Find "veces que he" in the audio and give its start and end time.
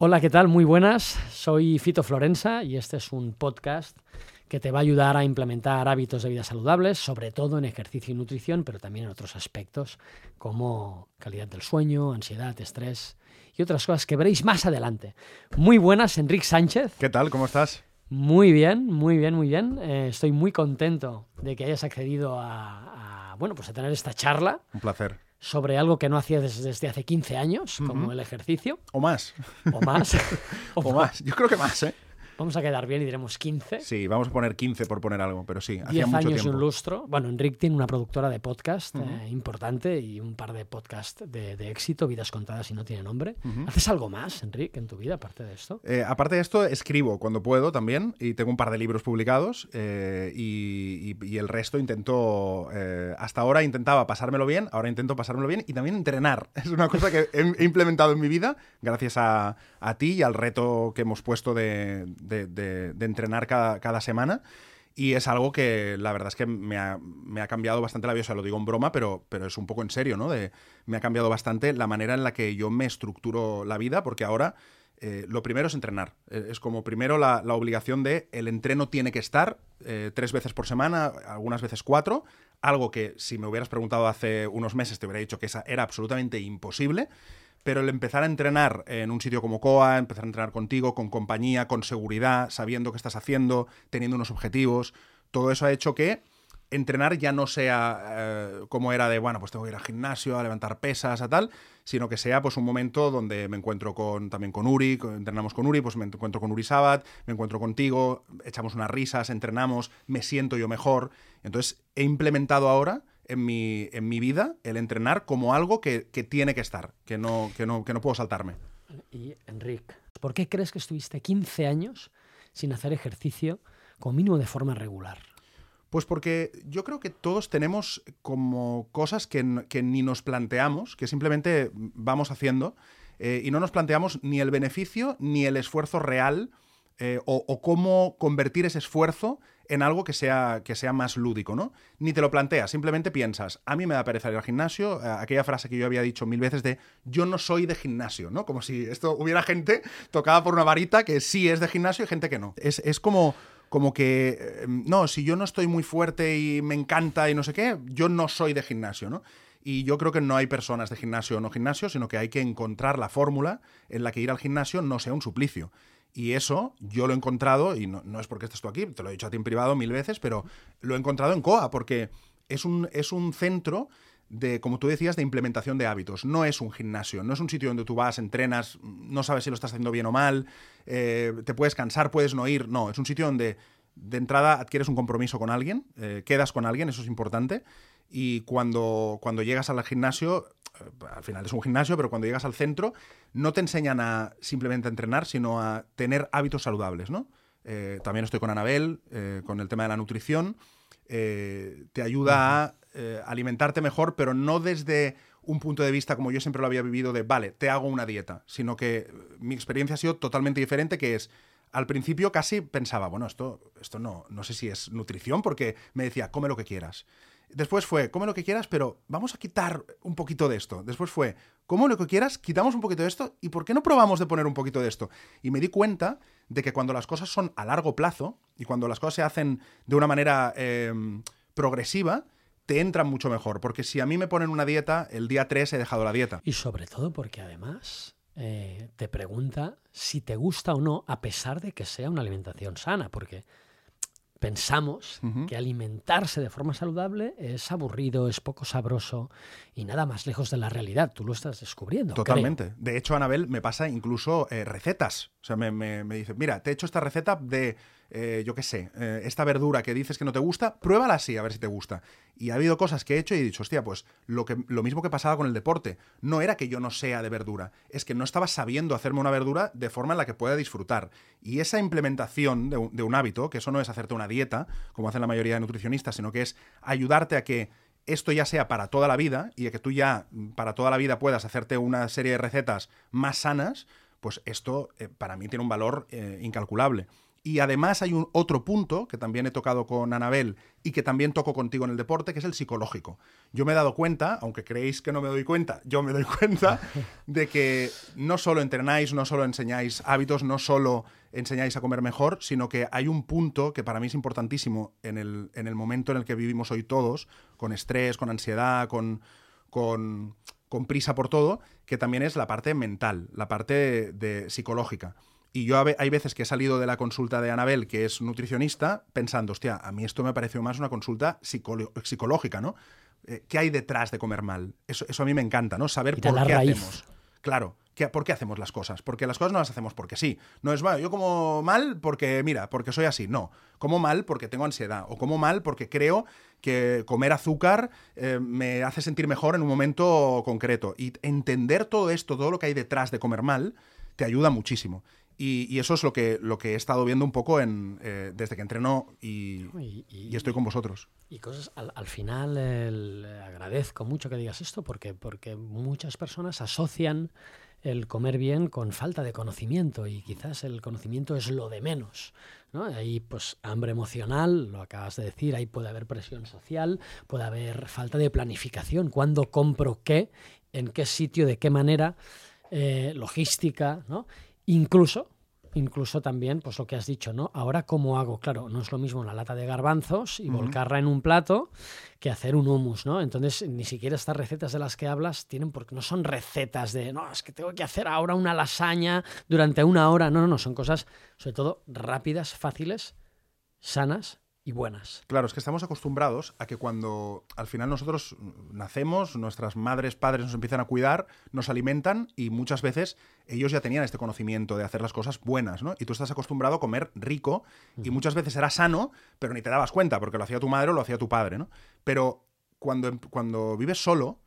316.10-316.46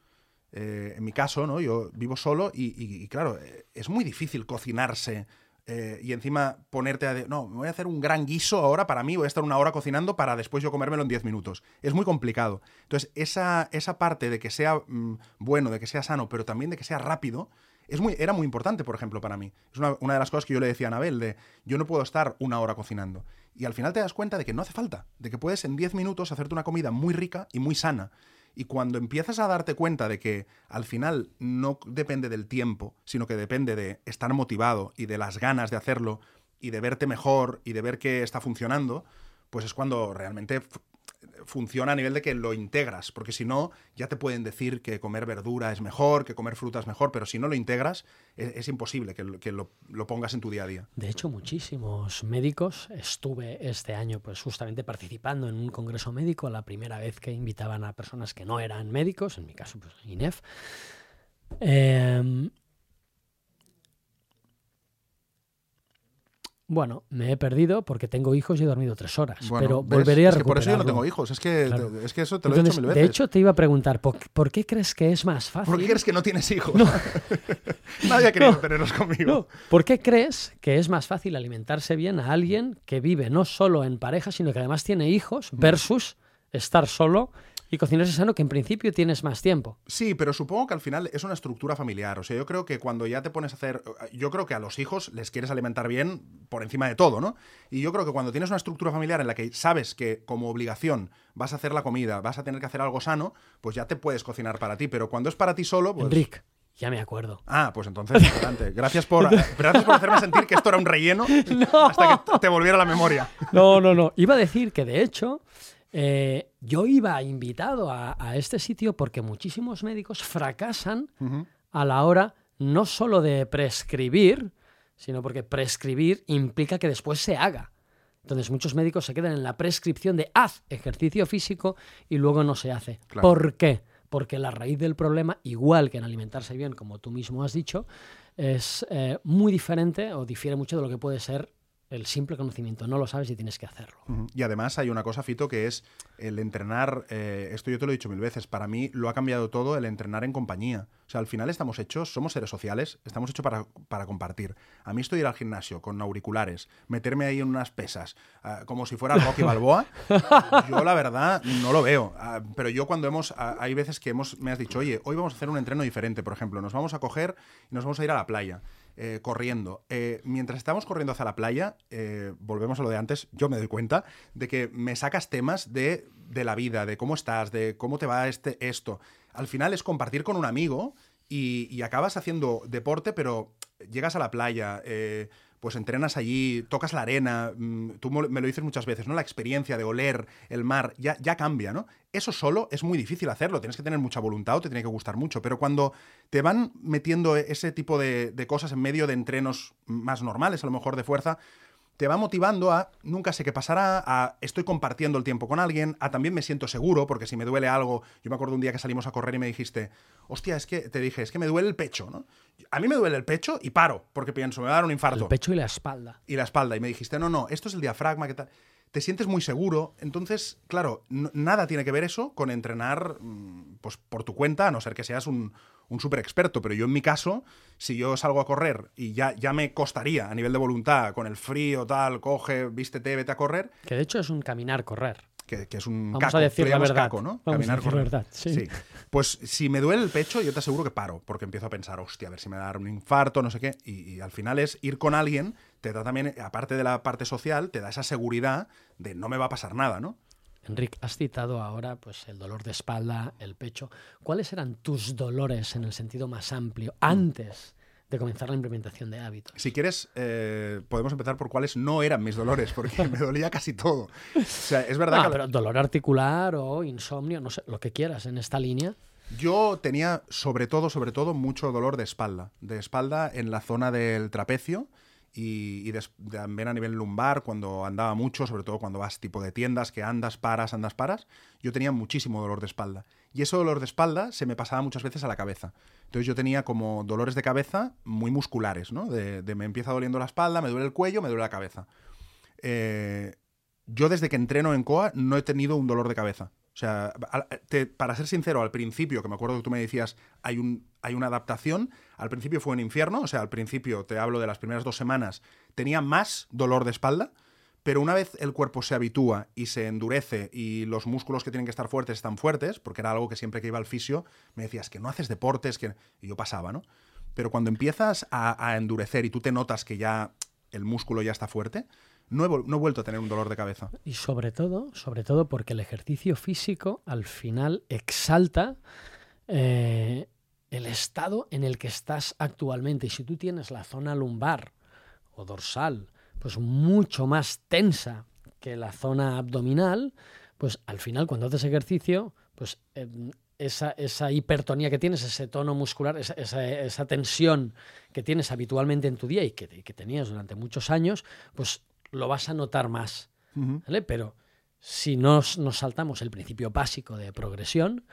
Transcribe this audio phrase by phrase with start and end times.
[0.54, 1.62] eh, en mi caso, ¿no?
[1.62, 5.26] Yo vivo solo y, claro, eh, es muy difícil cocinarse
[5.68, 7.14] eh, y encima ponerte a...
[7.28, 9.58] no, me voy a hacer un gran guiso ahora para mí, voy a estar una
[9.58, 11.64] hora cocinando para después yo comérmelo en 10 minutos.
[11.82, 12.62] Es muy complicado.
[12.84, 16.72] Entonces, esa, esa parte de que sea mm, bueno, de que sea sano, pero también
[16.72, 17.50] de que sea rápido,
[17.88, 19.54] es muy, era muy importante, por ejemplo, para mí.
[19.72, 21.36] Es una, una, de las cosas que yo le decía a Anabel, de
[21.66, 23.26] yo no puedo estar una hora cocinando.
[23.56, 25.76] Y al final te das cuenta de que no hace falta, de que puedes en
[25.76, 28.12] 10 minutos hacerte una comida muy rica y muy sana.
[28.56, 33.28] Y cuando empiezas a darte cuenta de que al final no depende del tiempo, sino
[33.28, 36.20] que depende de estar motivado y de las ganas de hacerlo
[36.60, 39.04] y de verte mejor y de ver que está funcionando,
[39.50, 40.62] pues es cuando realmente
[41.46, 45.00] funciona a nivel de que lo integras, porque si no, ya te pueden decir que
[45.00, 48.06] comer verdura es mejor, que comer fruta es mejor, pero si no lo integras,
[48.36, 50.90] es, imposible que, lo, pongas en tu día a día.
[50.96, 56.64] De hecho, muchísimos médicos, estuve este año pues justamente participando en un congreso médico, la
[56.64, 60.42] primera vez que invitaban a personas que no eran médicos, en mi caso, pues INEF,
[61.60, 62.50] eh,
[66.74, 69.40] Bueno, me he perdido porque tengo hijos y he dormido tres horas.
[69.60, 71.30] pero volvería a es por eso yo no tengo hijos.
[71.30, 71.70] Es que,
[72.06, 73.04] es que eso te lo he dicho mil veces.
[73.04, 75.70] De hecho, te iba a preguntar, ¿por, qué crees que es más fácil?
[75.70, 76.74] ¿Por qué crees que no tienes hijos?
[78.08, 79.50] Nadie ha querido tenerlos conmigo.
[79.70, 83.84] ¿Por qué crees que es más fácil alimentarse bien a alguien que vive no solo
[83.84, 85.60] en pareja, sino que además tiene hijos, mm.
[85.60, 86.16] versus
[86.54, 87.34] estar solo
[87.74, 89.80] y cocinarse sano que en principio tienes más tiempo.
[89.88, 92.20] Sí, pero supongo que al final es una estructura familiar.
[92.20, 93.82] O sea, yo creo que cuando ya te pones a hacer.
[94.12, 97.38] Yo creo que a los hijos les quieres alimentar bien por encima de todo, ¿no?
[97.70, 100.50] Y yo creo que cuando tienes una estructura familiar en la que sabes que como
[100.50, 103.88] obligación vas a hacer la comida, vas a tener que hacer algo sano, pues ya
[103.88, 104.90] te puedes cocinar para ti.
[104.90, 106.06] Pero cuando es para ti solo, pues.
[106.06, 106.44] Enric.
[106.76, 107.42] Ya me acuerdo.
[107.48, 108.72] Ah, pues entonces, adelante.
[108.72, 111.26] Gracias por, gracias por hacerme sentir que esto era un relleno
[111.88, 113.30] hasta que te volviera la memoria.
[113.54, 114.12] No, no, no.
[114.18, 115.42] Iba a decir que de hecho
[115.92, 121.12] eh, yo iba invitado a, este sitio porque muchísimos médicos fracasan
[121.72, 124.52] a la hora no solo de prescribir,
[124.96, 127.72] sino porque prescribir implica que después se haga.
[128.24, 131.76] Entonces muchos médicos se quedan en la prescripción de haz ejercicio físico
[132.08, 133.00] y luego no se hace.
[133.20, 133.82] ¿Por qué?
[134.10, 137.88] Porque la raíz del problema, igual que en alimentarse bien, como tú mismo has dicho,
[138.38, 141.52] es eh, muy diferente o difiere mucho de lo que puede ser
[141.92, 143.98] el simple conocimiento, no lo sabes y tienes que hacerlo.
[144.34, 145.84] Y además hay una cosa, Fito, que es
[146.18, 149.14] el entrenar, eh, esto yo te lo he dicho mil veces, para mí lo ha
[149.14, 150.88] cambiado todo el entrenar en compañía.
[151.06, 154.56] O sea, al final estamos hechos, somos seres sociales, estamos hechos para, compartir.
[154.86, 158.86] A mí estoy ir al gimnasio con auriculares, meterme ahí en unas pesas, ah, como
[158.86, 159.86] si fuera Rocky Balboa,
[160.70, 162.14] yo la verdad no lo veo.
[162.18, 165.18] Ah, pero yo cuando hemos, ah, hay veces que hemos, me has dicho, oye, hoy
[165.18, 167.36] vamos a hacer un entreno diferente, por ejemplo, nos vamos a coger
[167.70, 168.62] y nos vamos a ir a la playa.
[168.98, 169.84] Eh, corriendo.
[169.90, 173.58] Eh, mientras estamos corriendo hacia la playa, eh, volvemos a lo de antes, yo me
[173.58, 177.78] doy cuenta de que me sacas temas de, de la vida, de cómo estás, de
[177.78, 179.00] cómo te va este, esto.
[179.34, 180.96] Al final es compartir con un amigo
[181.30, 183.54] y, acabas haciendo deporte, pero
[183.90, 184.84] llegas a la playa,
[185.62, 189.14] pues entrenas allí, tocas la arena, mm, tú me lo dices muchas veces, ¿no?
[189.14, 191.88] La experiencia de oler el mar ya, cambia, ¿no?
[192.12, 194.88] Eso solo es muy difícil hacerlo, tienes que tener mucha voluntad o te tiene que
[194.88, 195.94] gustar mucho, pero cuando
[196.32, 200.74] te van metiendo ese tipo de cosas en medio de entrenos más normales, a lo
[200.74, 201.38] mejor de fuerza,
[202.02, 205.98] te va motivando a nunca sé qué pasará, a estoy compartiendo el tiempo con alguien,
[206.00, 208.72] a también me siento seguro, porque si me duele algo, yo me acuerdo un día
[208.72, 209.92] que salimos a correr y me dijiste,
[210.28, 212.26] hostia, es que te dije, es que me duele el pecho, ¿no?
[212.72, 214.92] A mí me duele el pecho y paro, porque pienso, me va a dar un
[214.92, 216.20] infarto El pecho y la espalda.
[216.26, 216.76] y la espalda.
[216.76, 218.50] Y me dijiste, no, no, esto es el diafragma, ¿qué tal?
[218.92, 219.96] Te sientes muy seguro.
[220.00, 224.72] Entonces, claro, nada tiene que ver eso con entrenar mm, pues, por tu cuenta, a
[224.72, 225.54] no ser que seas un,
[225.88, 226.62] un súper experto.
[226.62, 227.44] Pero yo, en mi caso,
[227.78, 231.26] si yo salgo a correr y ya, ya me costaría a nivel de voluntad, con
[231.26, 235.24] el frío, tal, coge, vístete, vete a correr, Que de hecho es un caminar, correr.
[235.46, 236.96] que, que es un Vamos caco, a decir la verdad.
[236.96, 237.42] caco, ¿no?
[237.46, 238.04] Vamos a decir la correr.
[238.04, 238.68] verdad, sí.
[239.10, 242.00] Pues si me duele el pecho, yo te aseguro que paro, porque empiezo a pensar,
[242.02, 243.78] hostia, a ver si me da un infarto, no sé qué.
[243.86, 247.26] Y, y al final es ir con alguien, te da también, aparte de la parte
[247.26, 250.18] social, te da esa seguridad de no me va a pasar nada, ¿no?
[250.64, 253.90] Enrique, has citado ahora pues, el dolor de espalda, el pecho.
[254.22, 257.74] ¿Cuáles eran tus dolores en el sentido más amplio antes
[258.12, 259.54] de comenzar la implementación de hábitos?
[259.56, 263.74] Si quieres, eh, podemos empezar por cuáles no eran mis dolores, porque me dolía casi
[263.74, 264.10] todo.
[264.36, 267.92] O sea, es verdad Ah, que pero dolor articular o insomnio, no sé, lo que
[267.92, 268.94] quieras en esta línea.
[269.40, 272.52] Yo tenía sobre todo, sobre todo, mucho dolor de espalda.
[272.62, 274.88] De espalda en la zona del trapecio
[275.34, 275.92] y,
[276.30, 280.04] también a nivel lumbar, cuando andaba mucho, sobre todo cuando vas tipo de tiendas, que
[280.04, 281.28] andas, paras, andas, paras.
[281.62, 283.06] Yo tenía muchísimo dolor de espalda.
[283.34, 285.74] Y ese dolor de espalda se me pasaba muchas veces a la cabeza.
[286.06, 289.06] Entonces yo tenía como dolores de cabeza muy musculares, ¿no?
[289.06, 291.88] De, de me empieza doliendo la espalda, me duele el cuello, me duele la cabeza.
[292.62, 293.36] Eh,
[293.86, 296.52] yo desde que entreno en COA no he tenido un dolor de cabeza.
[296.74, 297.14] O sea,
[297.98, 301.16] para ser sincero, al principio, que me acuerdo que tú me decías, hay, un, hay
[301.16, 304.58] una adaptación, al principio fue un infierno, o sea, al principio, te hablo de las
[304.58, 305.42] primeras dos semanas,
[305.76, 307.34] tenía más dolor de espalda,
[307.84, 311.66] pero una vez el cuerpo se habitúa y se endurece y los músculos que tienen
[311.66, 314.24] que estar fuertes están fuertes, porque era algo que siempre que iba al fisio
[314.56, 315.96] me decías que no haces deportes, que...
[316.22, 316.84] y yo pasaba, ¿no?
[317.34, 320.34] Pero cuando empiezas a endurecer y tú te notas que ya
[320.70, 321.88] el músculo ya está fuerte,
[322.32, 323.92] no he, vuelto a tener un dolor de cabeza.
[324.04, 328.78] Y sobre todo, sobre todo porque el ejercicio físico al final exalta
[329.48, 330.28] eh,
[330.70, 333.08] el estado en el que estás actualmente.
[333.08, 334.72] Y si tú tienes la zona lumbar
[335.34, 336.08] o dorsal,
[336.40, 338.26] pues mucho más tensa
[338.60, 340.14] que la zona abdominal,
[340.58, 343.08] pues al final cuando haces ejercicio, pues eh,
[343.58, 347.74] esa, esa hipertonía que tienes, ese tono muscular, esa, esa- esa tensión
[348.14, 352.28] que tienes habitualmente en tu día y que, que tenías durante muchos años, pues lo
[352.28, 353.30] vas a notar más.
[353.54, 354.02] ¿vale?
[354.02, 354.36] Pero
[354.80, 358.06] si nos, nos saltamos el principio básico de progresión,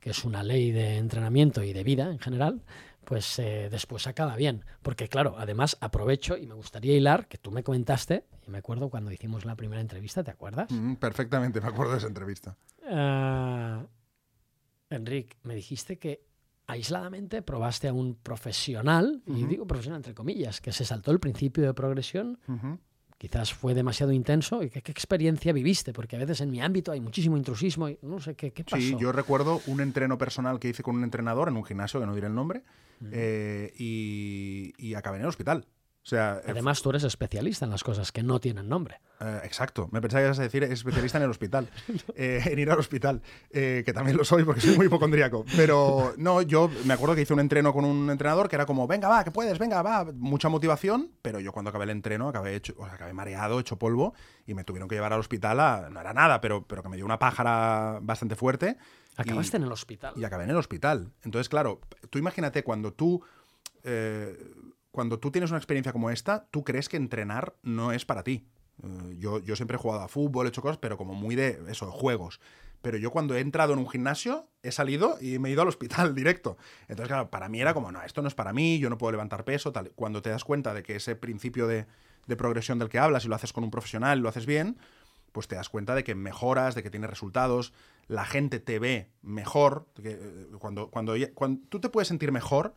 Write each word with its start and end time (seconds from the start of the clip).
que 0.00 0.10
es 0.10 0.24
una 0.24 0.42
ley 0.42 0.70
de 0.70 0.96
entrenamiento 0.96 1.62
y 1.62 1.72
de 1.72 1.84
vida 1.84 2.10
en 2.10 2.18
general, 2.18 2.62
pues 3.04 3.38
eh, 3.38 3.68
después 3.70 4.06
acaba 4.06 4.36
bien. 4.36 4.64
Porque 4.82 5.08
claro, 5.08 5.36
además 5.38 5.76
aprovecho 5.80 6.36
y 6.36 6.46
me 6.46 6.54
gustaría 6.54 6.96
hilar, 6.96 7.28
que 7.28 7.38
tú 7.38 7.50
me 7.50 7.62
comentaste, 7.62 8.24
y 8.46 8.50
me 8.50 8.58
acuerdo 8.58 8.88
cuando 8.88 9.12
hicimos 9.12 9.44
la 9.44 9.56
primera 9.56 9.80
entrevista, 9.80 10.22
¿te 10.22 10.30
acuerdas? 10.30 10.70
Mm, 10.70 10.94
perfectamente, 10.94 11.60
me 11.60 11.68
acuerdo 11.68 11.92
de 11.92 11.98
esa 11.98 12.08
entrevista. 12.08 12.56
Ah, 12.88 13.84
Enric, 14.90 15.36
me 15.42 15.54
dijiste 15.54 15.98
que 15.98 16.24
aisladamente 16.66 17.42
probaste 17.42 17.88
a 17.88 17.92
un 17.92 18.14
profesional, 18.14 19.22
y 19.26 19.44
digo 19.46 19.66
profesional 19.66 19.98
entre 19.98 20.14
comillas, 20.14 20.60
que 20.60 20.70
se 20.70 20.84
saltó 20.84 21.10
el 21.10 21.18
principio 21.18 21.64
de 21.64 21.74
progresión. 21.74 22.38
Quizás 23.20 23.52
fue 23.52 23.74
demasiado 23.74 24.12
intenso. 24.12 24.62
¿Y 24.62 24.70
qué, 24.70 24.80
qué 24.80 24.90
experiencia 24.90 25.52
viviste? 25.52 25.92
Porque 25.92 26.16
a 26.16 26.18
veces 26.18 26.40
en 26.40 26.50
mi 26.50 26.62
ámbito 26.62 26.90
hay 26.90 27.02
muchísimo 27.02 27.36
intrusismo 27.36 27.86
y 27.86 27.98
no 28.00 28.18
sé 28.18 28.34
qué, 28.34 28.50
qué 28.52 28.64
pasó. 28.64 28.80
Sí, 28.80 28.96
yo 28.98 29.12
recuerdo 29.12 29.60
un 29.66 29.82
entreno 29.82 30.16
personal 30.16 30.58
que 30.58 30.70
hice 30.70 30.82
con 30.82 30.96
un 30.96 31.04
entrenador 31.04 31.48
en 31.48 31.56
un 31.58 31.64
gimnasio, 31.64 32.00
que 32.00 32.06
no 32.06 32.14
diré 32.14 32.28
el 32.28 32.34
nombre, 32.34 32.62
eh, 33.12 33.74
y, 33.76 34.72
y 34.78 34.94
acabé 34.94 35.18
en 35.18 35.24
el 35.24 35.28
hospital. 35.28 35.66
O 36.02 36.06
sea, 36.10 36.40
eh, 36.44 36.50
Además, 36.52 36.80
tú 36.80 36.88
eres 36.90 37.04
especialista 37.04 37.66
en 37.66 37.70
las 37.70 37.84
cosas 37.84 38.10
que 38.10 38.22
no 38.22 38.40
tienen 38.40 38.68
nombre. 38.68 39.00
Eh, 39.20 39.40
exacto, 39.44 39.86
me 39.92 40.00
pensaba 40.00 40.22
que 40.22 40.26
ibas 40.28 40.38
a 40.38 40.42
decir 40.42 40.64
especialista 40.64 41.18
en 41.18 41.24
el 41.24 41.30
hospital, 41.30 41.68
eh, 42.16 42.40
en 42.46 42.58
ir 42.58 42.70
al 42.70 42.78
hospital, 42.78 43.20
eh, 43.50 43.82
que 43.84 43.92
también 43.92 44.16
lo 44.16 44.24
soy 44.24 44.44
porque 44.44 44.62
soy 44.62 44.76
muy 44.78 44.86
hipocondríaco. 44.86 45.44
Pero 45.56 46.14
no, 46.16 46.40
yo 46.40 46.70
me 46.86 46.94
acuerdo 46.94 47.14
que 47.14 47.20
hice 47.20 47.34
un 47.34 47.40
entreno 47.40 47.74
con 47.74 47.84
un 47.84 48.08
entrenador 48.08 48.48
que 48.48 48.56
era 48.56 48.64
como, 48.64 48.86
venga, 48.86 49.08
va, 49.10 49.22
que 49.24 49.30
puedes, 49.30 49.58
venga, 49.58 49.82
va, 49.82 50.06
mucha 50.14 50.48
motivación, 50.48 51.12
pero 51.20 51.38
yo 51.38 51.52
cuando 51.52 51.68
acabé 51.68 51.84
el 51.84 51.90
entreno 51.90 52.28
acabé, 52.28 52.54
hecho, 52.56 52.72
o 52.78 52.86
sea, 52.86 52.94
acabé 52.94 53.12
mareado, 53.12 53.60
hecho 53.60 53.78
polvo, 53.78 54.14
y 54.46 54.54
me 54.54 54.64
tuvieron 54.64 54.88
que 54.88 54.94
llevar 54.94 55.12
al 55.12 55.20
hospital 55.20 55.60
a, 55.60 55.90
no 55.90 56.00
era 56.00 56.14
nada, 56.14 56.40
pero, 56.40 56.66
pero 56.66 56.82
que 56.82 56.88
me 56.88 56.96
dio 56.96 57.04
una 57.04 57.18
pájara 57.18 57.98
bastante 58.00 58.36
fuerte. 58.36 58.78
y- 59.18 59.20
Acabaste 59.20 59.58
en 59.58 59.64
el 59.64 59.72
hospital. 59.72 60.14
y 60.16 60.24
acabé 60.24 60.44
en 60.44 60.50
el 60.50 60.56
hospital. 60.56 61.12
Entonces, 61.24 61.50
claro, 61.50 61.82
tú 62.08 62.18
imagínate 62.18 62.64
cuando 62.64 62.94
tú. 62.94 63.22
eh, 63.84 64.34
cuando 64.90 65.18
tú 65.18 65.30
tienes 65.30 65.50
una 65.50 65.58
experiencia 65.58 65.92
como 65.92 66.10
esta, 66.10 66.46
tú 66.50 66.64
crees 66.64 66.88
que 66.88 66.96
entrenar 66.96 67.54
no 67.62 67.92
es 67.92 68.04
para 68.04 68.22
ti. 68.22 68.46
Eh, 68.82 69.16
yo, 69.18 69.38
yo 69.38 69.56
siempre 69.56 69.76
he 69.76 69.78
jugado 69.78 70.02
a 70.02 70.08
fútbol, 70.08 70.46
he 70.46 70.48
hecho 70.48 70.62
cosas, 70.62 70.78
pero 70.78 70.96
como 70.96 71.14
muy 71.14 71.36
de 71.36 71.60
eso, 71.68 71.90
juegos. 71.90 72.40
Pero 72.82 72.96
yo 72.96 73.10
cuando 73.10 73.34
he 73.34 73.40
entrado 73.40 73.74
en 73.74 73.78
un 73.78 73.88
gimnasio, 73.88 74.48
he 74.62 74.72
salido 74.72 75.18
y 75.20 75.38
me 75.38 75.48
he 75.48 75.52
ido 75.52 75.62
al 75.62 75.68
hospital 75.68 76.14
directo. 76.14 76.56
Entonces, 76.82 77.08
claro, 77.08 77.30
para 77.30 77.48
mí 77.48 77.60
era 77.60 77.74
como, 77.74 77.92
no, 77.92 78.02
esto 78.02 78.22
no 78.22 78.28
es 78.28 78.34
para 78.34 78.52
mí, 78.52 78.78
yo 78.78 78.90
no 78.90 78.98
puedo 78.98 79.12
levantar 79.12 79.44
peso. 79.44 79.72
Cuando 79.94 80.22
te 80.22 80.30
das 80.30 80.44
cuenta 80.44 80.74
de 80.74 80.82
que 80.82 80.96
ese 80.96 81.14
principio 81.14 81.66
de, 81.66 81.86
de 82.26 82.36
progresión 82.36 82.78
del 82.78 82.88
que 82.88 82.98
hablas 82.98 83.24
y 83.24 83.28
lo 83.28 83.34
haces 83.34 83.52
con 83.52 83.64
un 83.64 83.70
profesional, 83.70 84.20
lo 84.20 84.28
haces 84.28 84.46
bien, 84.46 84.78
pues 85.32 85.46
te 85.46 85.56
das 85.56 85.68
cuenta 85.68 85.94
de 85.94 86.04
que 86.04 86.14
mejoras, 86.14 86.74
de 86.74 86.82
que 86.82 86.90
tienes 86.90 87.10
resultados, 87.10 87.72
la 88.08 88.24
gente 88.24 88.60
te 88.60 88.78
ve 88.78 89.10
mejor, 89.22 89.86
eh, 90.02 90.48
cuando, 90.58 90.90
cuando 90.90 91.14
tú 91.68 91.80
te 91.80 91.88
puedes 91.88 92.08
sentir 92.08 92.32
mejor, 92.32 92.74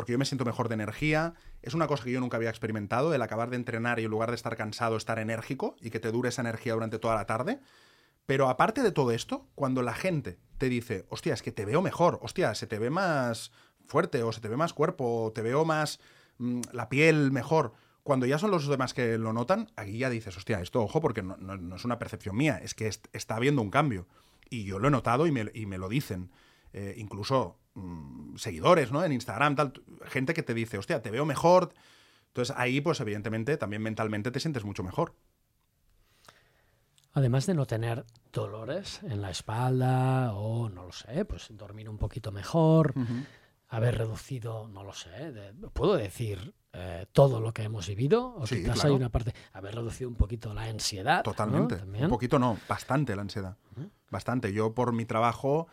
porque 0.00 0.12
yo 0.12 0.18
me 0.18 0.24
siento 0.24 0.46
mejor 0.46 0.68
de 0.68 0.74
energía, 0.76 1.34
es 1.60 1.74
una 1.74 1.86
cosa 1.86 2.04
que 2.04 2.10
yo 2.10 2.20
nunca 2.20 2.38
había 2.38 2.48
experimentado, 2.48 3.12
el 3.12 3.20
acabar 3.20 3.50
de 3.50 3.56
entrenar 3.56 4.00
y 4.00 4.04
en 4.04 4.10
lugar 4.10 4.30
de 4.30 4.34
estar 4.34 4.56
cansado, 4.56 4.96
estar 4.96 5.18
enérgico 5.18 5.76
y 5.78 5.90
que 5.90 6.00
te 6.00 6.10
dure 6.10 6.30
esa 6.30 6.40
energía 6.40 6.72
durante 6.72 6.98
toda 6.98 7.14
la 7.16 7.26
tarde. 7.26 7.60
Pero 8.24 8.48
aparte 8.48 8.82
de 8.82 8.92
todo 8.92 9.10
esto, 9.10 9.46
cuando 9.54 9.82
la 9.82 9.92
gente 9.92 10.38
te 10.56 10.70
dice, 10.70 11.04
hostia, 11.10 11.34
es 11.34 11.42
que 11.42 11.52
te 11.52 11.66
veo 11.66 11.82
mejor, 11.82 12.18
hostia, 12.22 12.54
se 12.54 12.66
te 12.66 12.78
ve 12.78 12.88
más 12.88 13.52
fuerte, 13.86 14.22
o 14.22 14.32
se 14.32 14.40
te 14.40 14.48
ve 14.48 14.56
más 14.56 14.72
cuerpo, 14.72 15.24
o 15.24 15.32
te 15.32 15.42
veo 15.42 15.66
más, 15.66 16.00
mm, 16.38 16.62
la 16.72 16.88
piel 16.88 17.30
mejor. 17.30 17.74
Cuando 18.02 18.24
ya 18.24 18.38
son 18.38 18.50
los 18.50 18.66
demás 18.66 18.94
que 18.94 19.18
lo 19.18 19.34
notan, 19.34 19.70
aquí 19.76 19.98
ya 19.98 20.08
dices, 20.08 20.34
hostia, 20.34 20.62
esto 20.62 20.80
ojo, 20.80 21.02
porque 21.02 21.22
no, 21.22 21.36
es 21.76 21.84
una 21.84 21.98
percepción 21.98 22.38
mía, 22.38 22.58
es 22.62 22.72
que 22.72 22.86
est- 22.86 23.08
está 23.12 23.36
habiendo 23.36 23.60
un 23.60 23.70
cambio. 23.70 24.06
Y 24.48 24.64
yo 24.64 24.78
lo 24.78 24.88
he 24.88 24.90
notado 24.90 25.26
y 25.26 25.30
me 25.32 25.76
lo 25.76 25.88
dicen. 25.90 26.30
Eh, 26.72 26.94
incluso 26.98 27.58
mm, 27.74 28.36
seguidores, 28.36 28.92
¿no? 28.92 29.02
En 29.04 29.12
Instagram, 29.12 29.56
tal, 29.56 29.72
gente 30.06 30.34
que 30.34 30.42
te 30.42 30.54
dice, 30.54 30.78
hostia, 30.78 31.02
te 31.02 31.10
veo 31.10 31.24
mejor. 31.24 31.72
Entonces 32.28 32.54
ahí, 32.56 32.80
pues 32.80 33.00
evidentemente, 33.00 33.56
también 33.56 33.82
mentalmente 33.82 34.30
te 34.30 34.38
sientes 34.40 34.64
mucho 34.64 34.82
mejor. 34.84 35.14
Además 37.12 37.46
de 37.46 37.54
no 37.54 37.66
tener 37.66 38.04
dolores 38.32 39.00
en 39.02 39.20
la 39.20 39.30
espalda 39.30 40.32
o, 40.34 40.68
no 40.68 40.84
lo 40.86 40.92
sé, 40.92 41.24
pues 41.24 41.48
dormir 41.50 41.88
un 41.88 41.98
poquito 41.98 42.30
mejor, 42.30 42.94
haber 43.68 43.98
reducido, 43.98 44.68
no 44.68 44.84
lo 44.84 44.92
sé, 44.92 45.32
de- 45.32 45.52
puedo 45.72 45.96
decir 45.96 46.54
eh, 46.72 47.06
todo 47.12 47.40
lo 47.40 47.52
que 47.52 47.64
hemos 47.64 47.88
vivido, 47.88 48.32
o 48.36 48.46
Sí, 48.46 48.60
quizás 48.60 48.74
claro. 48.76 48.90
hay 48.90 48.94
una 48.94 49.08
parte, 49.08 49.34
haber 49.52 49.74
reducido 49.74 50.08
un 50.08 50.14
poquito 50.14 50.54
la 50.54 50.62
ansiedad. 50.62 51.24
Totalmente. 51.24 51.82
Un 51.82 52.08
poquito 52.08 52.38
no, 52.38 52.56
bastante 52.68 53.16
la 53.16 53.22
ansiedad. 53.22 53.56
Bastante. 54.08 54.52
Yo 54.52 54.72
por 54.72 54.92
mi 54.92 55.04
trabajo, 55.04 55.66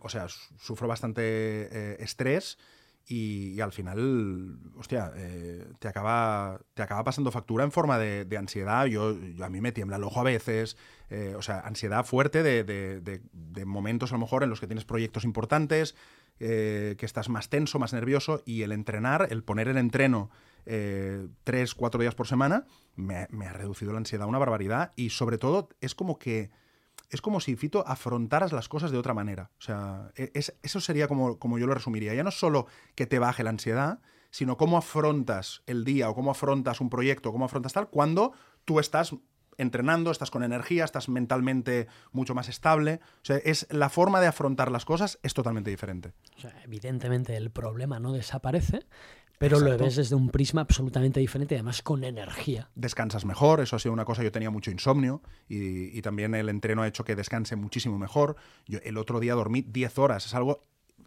o 0.00 0.08
sea, 0.08 0.28
su- 0.28 0.54
sufro 0.58 0.88
bastante 0.88 1.22
eh, 1.22 1.96
estrés 2.00 2.58
y, 3.06 3.60
al 3.60 3.72
final, 3.72 4.58
hostia, 4.76 5.12
eh, 5.16 5.66
te, 5.80 5.88
acaba, 5.88 6.60
te 6.74 6.82
acaba 6.82 7.02
pasando 7.02 7.32
factura 7.32 7.64
en 7.64 7.72
forma 7.72 7.98
de, 7.98 8.24
ansiedad. 8.38 8.86
Yo, 8.86 9.16
a 9.42 9.48
mí 9.48 9.60
me 9.60 9.72
tiembla 9.72 9.96
el 9.96 10.04
ojo 10.04 10.20
a 10.20 10.24
veces. 10.24 10.76
eh, 11.08 11.34
o 11.36 11.42
sea, 11.42 11.60
ansiedad 11.60 12.04
fuerte 12.04 12.42
de, 12.42 12.62
de- 12.62 13.00
de- 13.00 13.64
momentos 13.64 14.12
a 14.12 14.14
lo 14.14 14.20
mejor 14.20 14.42
en 14.44 14.50
los 14.50 14.60
que 14.60 14.66
tienes 14.68 14.84
proyectos 14.84 15.24
importantes, 15.24 15.96
que 16.38 16.96
estás 17.06 17.28
más 17.28 17.48
tenso, 17.50 17.78
más 17.78 17.92
nervioso 17.92 18.42
y 18.46 18.62
el 18.62 18.72
entrenar, 18.72 19.26
el 19.30 19.42
poner 19.42 19.68
el 19.68 19.76
entreno 19.76 20.30
tres, 21.44 21.74
cuatro 21.74 22.00
días 22.00 22.14
por 22.14 22.26
semana, 22.28 22.64
me, 22.96 23.26
me 23.30 23.46
ha 23.46 23.52
reducido 23.52 23.92
la 23.92 23.98
ansiedad 23.98 24.26
una 24.28 24.38
barbaridad 24.38 24.92
y 24.96 25.10
sobre 25.10 25.36
todo 25.36 25.68
es 25.80 25.94
como 25.94 26.18
que 26.18 26.50
es 27.10 27.20
como 27.20 27.40
si, 27.40 27.56
Fito, 27.56 27.84
afrontaras 27.86 28.52
las 28.52 28.68
cosas 28.68 28.90
de 28.90 28.98
otra 28.98 29.14
manera. 29.14 29.50
O 29.58 29.62
sea, 29.62 30.10
e- 30.16 30.30
es- 30.34 30.54
eso 30.62 30.80
sería 30.80 31.08
como, 31.08 31.38
como 31.38 31.58
yo 31.58 31.66
lo 31.66 31.74
resumiría. 31.74 32.14
Ya 32.14 32.22
no 32.22 32.30
solo 32.30 32.66
que 32.94 33.06
te 33.06 33.18
baje 33.18 33.42
la 33.42 33.50
ansiedad, 33.50 34.00
sino 34.30 34.56
cómo 34.56 34.78
afrontas 34.78 35.62
el 35.66 35.84
día 35.84 36.08
o 36.08 36.14
cómo 36.14 36.30
afrontas 36.30 36.80
un 36.80 36.88
proyecto, 36.88 37.32
cómo 37.32 37.44
afrontas 37.46 37.72
tal, 37.72 37.88
cuando 37.90 38.32
tú 38.64 38.78
estás 38.78 39.14
entrenando, 39.58 40.10
estás 40.10 40.30
con 40.30 40.42
energía, 40.42 40.84
estás 40.84 41.08
mentalmente 41.10 41.86
mucho 42.12 42.34
más 42.34 42.48
estable. 42.48 43.00
O 43.16 43.24
sea, 43.24 43.36
es 43.38 43.66
la 43.70 43.88
forma 43.90 44.20
de 44.20 44.26
afrontar 44.28 44.70
las 44.70 44.84
cosas 44.86 45.18
es 45.22 45.34
totalmente 45.34 45.68
diferente. 45.68 46.12
Evidentemente 46.64 47.36
el 47.36 47.50
problema 47.50 47.98
no 48.00 48.12
desaparece, 48.12 48.86
pero 49.40 49.58
lo 49.58 49.68
Exacto. 49.68 49.84
ves 49.84 49.96
desde 49.96 50.14
un 50.14 50.28
prisma 50.28 50.60
absolutamente 50.60 51.18
diferente 51.18 51.54
además 51.54 51.80
con 51.80 52.04
energía. 52.04 52.68
descansas 52.74 53.24
mejor, 53.24 53.60
eso 53.60 53.74
ha 53.74 53.78
sido 53.78 53.94
una 53.94 54.04
cosa, 54.04 54.22
yo 54.22 54.30
tenía 54.30 54.50
mucho 54.50 54.70
insomnio 54.70 55.22
y, 55.48 55.96
y 55.98 56.02
también 56.02 56.34
el 56.34 56.50
entreno 56.50 56.82
ha 56.82 56.86
hecho 56.86 57.04
que 57.04 57.16
descanse 57.16 57.56
muchísimo 57.56 57.98
mejor. 57.98 58.36
Yo 58.66 58.80
el 58.84 58.98
otro 58.98 59.18
día 59.18 59.34
dormí 59.34 59.62
10 59.62 59.98
horas, 59.98 60.26
es 60.26 60.34
algo 60.34 60.60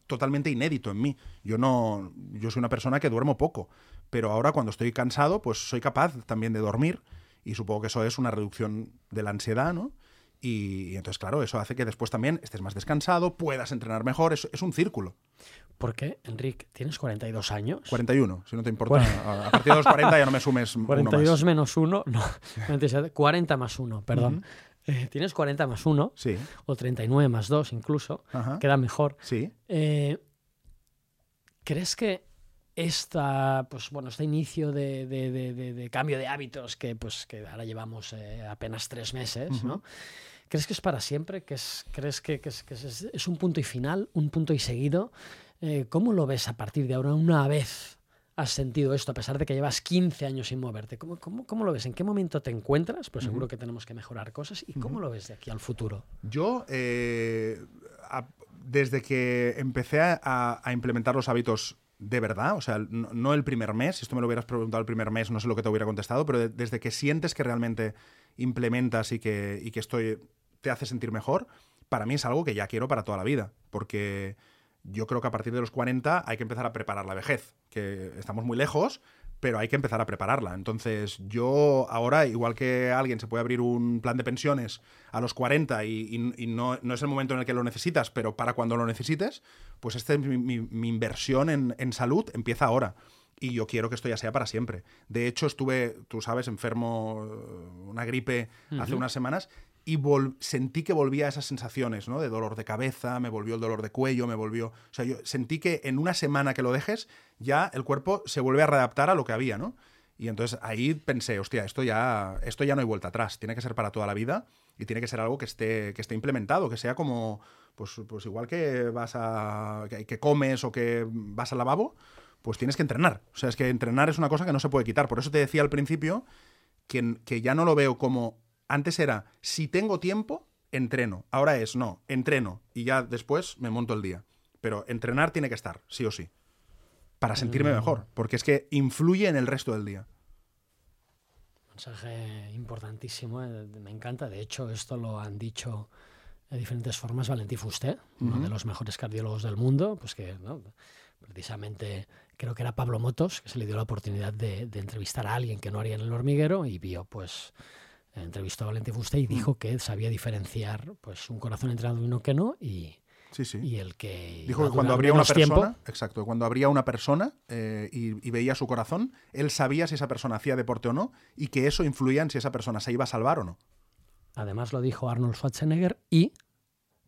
totalmente 0.07 0.49
inédito 0.49 0.89
en 0.89 0.99
mí. 0.99 1.15
Yo 1.43 1.59
no 1.59 2.11
yo 2.31 2.49
soy 2.49 2.61
una 2.61 2.69
persona 2.69 2.99
que 2.99 3.11
duermo 3.11 3.37
poco, 3.37 3.69
pero 4.09 4.31
ahora 4.31 4.51
cuando 4.51 4.71
estoy 4.71 4.91
cansado, 4.91 5.43
pues 5.43 5.69
soy 5.69 5.79
capaz 5.79 6.15
también 6.25 6.53
de 6.53 6.59
dormir 6.59 7.01
y 7.45 7.53
supongo 7.53 7.81
que 7.81 7.87
eso 7.87 8.03
es 8.03 8.17
una 8.17 8.31
reducción 8.31 8.93
de 9.11 9.21
la 9.21 9.29
ansiedad, 9.29 9.75
¿no? 9.75 9.91
Y, 10.45 10.89
y 10.89 10.97
entonces, 10.97 11.17
claro, 11.19 11.41
eso 11.41 11.57
hace 11.57 11.73
que 11.73 11.85
después 11.85 12.11
también 12.11 12.39
estés 12.43 12.59
más 12.61 12.73
descansado, 12.73 13.37
puedas 13.37 13.71
entrenar 13.71 14.03
mejor, 14.03 14.33
es, 14.33 14.49
es 14.51 14.61
un 14.61 14.73
círculo. 14.73 15.15
Porque, 15.77 16.19
Enrique, 16.25 16.67
tienes 16.73 16.99
42 16.99 17.51
años. 17.51 17.79
41, 17.89 18.43
si 18.45 18.55
no 18.57 18.61
te 18.63 18.69
importa. 18.69 18.95
Bueno. 18.97 19.43
A 19.45 19.51
partir 19.51 19.71
de 19.71 19.77
los 19.77 19.85
40 19.87 20.19
ya 20.19 20.25
no 20.25 20.31
me 20.31 20.39
sumes 20.41 20.75
uno 20.75 20.85
42 20.85 21.29
más. 21.31 21.43
menos 21.45 21.77
1, 21.77 22.03
no, 22.07 22.23
27, 22.67 23.11
40 23.11 23.55
más 23.57 23.79
1, 23.79 24.01
perdón. 24.05 24.45
Eh, 24.85 25.07
tienes 25.09 25.33
40 25.33 25.65
más 25.65 25.85
1, 25.85 26.11
Sí, 26.13 26.37
o 26.65 26.75
39 26.75 27.29
más 27.29 27.47
2 27.47 27.71
incluso, 27.71 28.25
ajá. 28.33 28.59
queda 28.59 28.75
mejor. 28.75 29.15
Sí. 29.21 29.49
Eh, 29.69 30.17
¿Crees 31.63 31.95
que 31.95 32.25
esta, 32.75 33.67
pues, 33.69 33.89
bueno, 33.91 34.09
este 34.09 34.23
inicio 34.25 34.71
de, 34.71 35.05
de- 35.05 35.31
de- 35.31 35.73
de- 35.73 35.89
cambio 35.89 36.17
de 36.17 36.27
hábitos 36.27 36.75
que, 36.75 36.95
pues, 36.95 37.25
que 37.27 37.47
ahora 37.47 37.63
llevamos 37.65 38.11
eh, 38.13 38.45
apenas 38.45 38.89
tres 38.89 39.13
meses, 39.13 39.63
¿no? 39.63 39.83
¿Crees 40.53 40.67
que 40.67 40.73
es 40.73 40.81
para 40.81 40.99
siempre? 40.99 41.43
¿Que 41.43 41.55
es, 41.55 41.83
¿Crees 41.91 42.21
que, 42.21 42.39
que 42.39 42.49
es, 42.49 42.61
que 42.61 42.75
es- 42.75 43.07
es 43.11 43.27
un 43.27 43.37
punto 43.37 43.59
y 43.59 43.63
final, 43.63 44.07
un 44.13 44.29
punto 44.29 44.53
y 44.53 44.59
seguido? 44.59 45.11
Eh, 45.61 45.87
¿Cómo 45.89 46.13
lo 46.13 46.27
ves 46.27 46.47
a 46.47 46.55
partir 46.55 46.85
de 46.85 46.93
ahora, 46.93 47.15
una 47.15 47.47
vez 47.47 47.97
has 48.35 48.51
sentido 48.51 48.93
esto, 48.93 49.11
a 49.11 49.15
pesar 49.15 49.39
de 49.39 49.47
que 49.47 49.55
llevas 49.55 49.81
15 49.81 50.27
años 50.27 50.49
sin 50.49 50.59
moverte? 50.59 50.99
¿Cómo, 50.99 51.17
cómo, 51.17 51.47
cómo 51.47 51.65
lo 51.65 51.73
ves? 51.73 51.87
¿En 51.87 51.93
qué 51.95 52.03
momento 52.03 52.43
te 52.43 52.51
encuentras? 52.51 53.09
Pues 53.09 53.25
seguro 53.25 53.47
que 53.47 53.57
tenemos 53.57 53.87
que 53.87 53.95
mejorar 53.95 54.31
cosas. 54.31 54.63
¿Y 54.67 54.73
cómo 54.73 54.99
lo 54.99 55.09
ves 55.09 55.27
de 55.27 55.33
aquí 55.33 55.49
al 55.49 55.59
futuro? 55.59 56.05
Yo, 56.21 56.65
eh, 56.69 57.59
a- 58.11 58.27
desde 58.63 59.01
que 59.01 59.55
empecé 59.57 60.01
a, 60.01 60.61
a 60.63 60.71
implementar 60.71 61.15
los 61.15 61.29
hábitos 61.29 61.79
de 61.97 62.19
verdad, 62.19 62.55
o 62.57 62.61
sea, 62.61 62.77
no, 62.77 63.09
no 63.11 63.33
el 63.33 63.43
primer 63.43 63.73
mes, 63.73 63.95
si 63.95 64.03
esto 64.03 64.13
me 64.15 64.21
lo 64.21 64.27
hubieras 64.27 64.45
preguntado 64.45 64.79
el 64.81 64.85
primer 64.85 65.09
mes, 65.09 65.31
no 65.31 65.39
sé 65.39 65.47
lo 65.47 65.55
que 65.55 65.63
te 65.63 65.69
hubiera 65.69 65.85
contestado, 65.87 66.27
pero 66.27 66.37
de- 66.37 66.49
desde 66.49 66.79
que 66.79 66.91
sientes 66.91 67.33
que 67.33 67.41
realmente 67.43 67.95
implementas 68.37 69.11
y 69.13 69.19
que, 69.19 69.59
y 69.63 69.71
que 69.71 69.79
estoy, 69.79 70.19
te 70.63 70.71
hace 70.71 70.87
sentir 70.87 71.11
mejor, 71.11 71.45
para 71.89 72.07
mí 72.07 72.15
es 72.15 72.25
algo 72.25 72.43
que 72.43 72.55
ya 72.55 72.65
quiero 72.65 72.87
para 72.87 73.03
toda 73.03 73.17
la 73.19 73.23
vida, 73.23 73.51
porque 73.69 74.35
yo 74.83 75.05
creo 75.05 75.21
que 75.21 75.27
a 75.27 75.31
partir 75.31 75.53
de 75.53 75.59
los 75.61 75.69
40 75.71 76.23
hay 76.25 76.37
que 76.37 76.43
empezar 76.43 76.65
a 76.65 76.73
preparar 76.73 77.05
la 77.05 77.13
vejez, 77.13 77.53
que 77.69 78.11
estamos 78.17 78.43
muy 78.45 78.57
lejos, 78.57 79.01
pero 79.39 79.59
hay 79.59 79.67
que 79.67 79.75
empezar 79.75 79.99
a 79.99 80.05
prepararla. 80.05 80.53
Entonces, 80.53 81.17
yo 81.27 81.85
ahora, 81.89 82.25
igual 82.27 82.55
que 82.55 82.91
alguien 82.91 83.19
se 83.19 83.27
puede 83.27 83.41
abrir 83.41 83.59
un 83.59 83.99
plan 83.99 84.15
de 84.15 84.23
pensiones 84.23 84.79
a 85.11 85.19
los 85.19 85.33
40 85.33 85.83
y, 85.83 86.07
y- 86.37 86.43
y 86.43 86.47
no, 86.47 86.79
no 86.81 86.93
es 86.93 87.01
el 87.01 87.09
momento 87.09 87.33
en 87.33 87.41
el 87.41 87.45
que 87.45 87.53
lo 87.53 87.63
necesitas, 87.63 88.09
pero 88.09 88.37
para 88.37 88.53
cuando 88.53 88.77
lo 88.77 88.85
necesites, 88.85 89.43
pues 89.81 89.95
esta 89.95 90.13
es 90.13 90.19
mi, 90.19 90.37
mi- 90.37 90.61
mi 90.61 90.87
inversión 90.87 91.49
en, 91.49 91.75
en 91.77 91.91
salud 91.91 92.29
empieza 92.33 92.65
ahora. 92.65 92.95
Y 93.39 93.51
yo 93.51 93.67
quiero 93.67 93.89
que 93.89 93.95
esto 93.95 94.07
ya 94.07 94.15
sea 94.15 94.31
para 94.31 94.45
siempre. 94.45 94.83
De 95.09 95.27
hecho, 95.27 95.45
estuve, 95.47 95.97
tú 96.07 96.21
sabes, 96.21 96.47
enfermo, 96.47 97.27
una 97.85 98.05
gripe 98.05 98.47
hace 98.79 98.91
unas 98.95 99.11
semanas 99.11 99.49
y 99.85 99.99
sentí 100.39 100.83
que 100.83 100.93
volvía 100.93 101.25
a 101.25 101.29
esas 101.29 101.45
sensaciones, 101.45 102.07
¿no? 102.07 102.21
De 102.21 102.29
dolor 102.29 102.55
de 102.55 102.63
cabeza, 102.63 103.19
me 103.19 103.29
volvió 103.29 103.55
el 103.55 103.61
dolor 103.61 103.81
de 103.81 103.91
cuello, 103.91 104.27
me 104.27 104.35
volvió... 104.35 104.67
O 104.67 104.73
sea, 104.91 105.03
yo 105.03 105.17
sentí 105.23 105.59
que 105.59 105.81
en 105.83 105.99
una 105.99 106.13
semana 106.13 106.53
que 106.53 106.61
lo 106.61 106.71
dejes, 106.71 107.09
ya 107.39 107.69
el 107.73 107.83
cuerpo 107.83 108.23
se 108.25 108.39
vuelve 108.39 108.63
a 108.63 108.67
readaptar 108.67 109.09
a 109.09 109.15
lo 109.15 109.25
que 109.25 109.33
había, 109.33 109.57
¿no? 109.57 109.75
Y 110.17 110.29
entonces 110.29 110.57
ahí 110.61 110.93
pensé, 110.93 111.39
hostia, 111.39 111.65
esto 111.65 111.83
ya, 111.83 112.37
esto 112.43 112.63
ya 112.63 112.75
no 112.75 112.81
hay 112.81 112.87
vuelta 112.87 113.09
atrás, 113.09 113.39
tiene 113.39 113.55
que 113.55 113.61
ser 113.61 113.75
para 113.75 113.91
toda 113.91 114.07
la 114.07 114.13
vida 114.13 114.45
y 114.77 114.85
tiene 114.85 115.01
que 115.01 115.07
ser 115.07 115.19
algo 115.19 115.37
que 115.37 115.45
esté, 115.45 115.93
que 115.93 116.01
esté 116.01 116.15
implementado, 116.15 116.69
que 116.69 116.77
sea 116.77 116.95
como, 116.95 117.41
pues, 117.75 117.99
pues 118.07 118.25
igual 118.25 118.47
que 118.47 118.83
vas 118.83 119.13
a, 119.15 119.85
que, 119.89 120.05
que 120.05 120.19
comes 120.19 120.63
o 120.63 120.71
que 120.71 121.05
vas 121.09 121.51
al 121.51 121.57
lavabo, 121.57 121.95
pues 122.41 122.57
tienes 122.57 122.75
que 122.77 122.83
entrenar. 122.83 123.21
O 123.33 123.37
sea, 123.37 123.49
es 123.49 123.55
que 123.55 123.69
entrenar 123.69 124.09
es 124.09 124.17
una 124.17 124.29
cosa 124.29 124.45
que 124.45 124.53
no 124.53 124.59
se 124.59 124.69
puede 124.69 124.85
quitar. 124.85 125.07
Por 125.09 125.19
eso 125.19 125.31
te 125.31 125.39
decía 125.39 125.61
al 125.61 125.69
principio 125.69 126.25
que, 126.87 127.17
que 127.25 127.41
ya 127.41 127.55
no 127.55 127.65
lo 127.65 127.75
veo 127.75 127.97
como, 127.97 128.37
antes 128.67 128.99
era, 128.99 129.25
si 129.41 129.67
tengo 129.67 129.99
tiempo, 129.99 130.47
entreno. 130.71 131.25
Ahora 131.31 131.57
es, 131.57 131.75
no, 131.75 132.01
entreno 132.07 132.61
y 132.73 132.83
ya 132.83 133.03
después 133.03 133.57
me 133.59 133.69
monto 133.69 133.93
el 133.93 134.01
día. 134.01 134.23
Pero 134.61 134.85
entrenar 134.87 135.31
tiene 135.31 135.49
que 135.49 135.55
estar, 135.55 135.81
sí 135.87 136.05
o 136.05 136.11
sí 136.11 136.29
para 137.23 137.37
sentirme 137.37 137.71
mejor, 137.71 138.05
porque 138.13 138.35
es 138.35 138.43
que 138.43 138.67
influye 138.69 139.29
en 139.29 139.37
el 139.37 139.47
resto 139.47 139.71
del 139.71 139.85
día. 139.85 140.05
Mensaje 141.69 142.51
importantísimo, 142.51 143.41
eh, 143.41 143.65
me 143.81 143.91
encanta. 143.91 144.27
De 144.27 144.41
hecho, 144.41 144.69
esto 144.69 144.97
lo 144.97 145.21
han 145.21 145.39
dicho 145.39 145.89
de 146.49 146.57
diferentes 146.57 146.97
formas 146.97 147.29
Valentí 147.29 147.55
Fusté, 147.55 147.97
uno 148.19 148.41
de 148.41 148.49
los 148.49 148.65
mejores 148.65 148.97
cardiólogos 148.97 149.43
del 149.43 149.55
mundo, 149.55 149.95
pues 149.95 150.15
que 150.15 150.37
¿no? 150.39 150.61
precisamente 151.21 152.09
creo 152.35 152.53
que 152.55 152.63
era 152.63 152.75
Pablo 152.75 152.99
Motos, 152.99 153.41
que 153.41 153.47
se 153.47 153.57
le 153.57 153.67
dio 153.67 153.77
la 153.77 153.83
oportunidad 153.83 154.33
de, 154.33 154.65
de 154.65 154.79
entrevistar 154.79 155.25
a 155.25 155.35
alguien 155.35 155.61
que 155.61 155.71
no 155.71 155.79
haría 155.79 155.95
en 155.95 156.01
el 156.01 156.11
hormiguero 156.11 156.65
y 156.65 156.77
vio, 156.77 157.05
pues, 157.05 157.53
entrevistó 158.15 158.65
a 158.65 158.67
Valentí 158.67 158.91
Fusté 158.91 159.19
y 159.19 159.27
dijo 159.27 159.57
que 159.57 159.77
sabía 159.79 160.09
diferenciar 160.09 160.93
pues 161.01 161.29
un 161.29 161.39
corazón 161.39 161.71
entrenado 161.71 162.01
y 162.01 162.05
uno 162.05 162.21
que 162.21 162.33
no 162.33 162.55
y, 162.59 162.95
Sí, 163.31 163.45
sí. 163.45 163.57
y 163.63 163.77
el 163.77 163.95
que 163.95 164.43
Dijo 164.47 164.63
que 164.65 164.69
cuando 164.69 164.93
habría 164.93 165.11
una 165.13 165.23
persona, 165.23 165.35
tiempo, 165.55 165.75
exacto, 165.87 166.23
cuando 166.23 166.45
habría 166.45 166.69
una 166.69 166.85
persona 166.85 167.33
eh, 167.47 167.89
y, 167.91 168.25
y 168.27 168.31
veía 168.31 168.53
su 168.53 168.67
corazón, 168.67 169.11
él 169.31 169.49
sabía 169.49 169.87
si 169.87 169.95
esa 169.95 170.07
persona 170.07 170.35
hacía 170.35 170.55
deporte 170.55 170.89
o 170.89 170.93
no 170.93 171.11
y 171.35 171.47
que 171.47 171.65
eso 171.65 171.83
influía 171.83 172.21
en 172.21 172.29
si 172.29 172.37
esa 172.37 172.51
persona 172.51 172.79
se 172.79 172.91
iba 172.91 173.05
a 173.05 173.07
salvar 173.07 173.39
o 173.39 173.43
no. 173.43 173.57
además 174.35 174.71
lo 174.73 174.81
dijo 174.81 175.09
Arnold 175.09 175.33
Schwarzenegger 175.35 175.97
y 176.11 176.33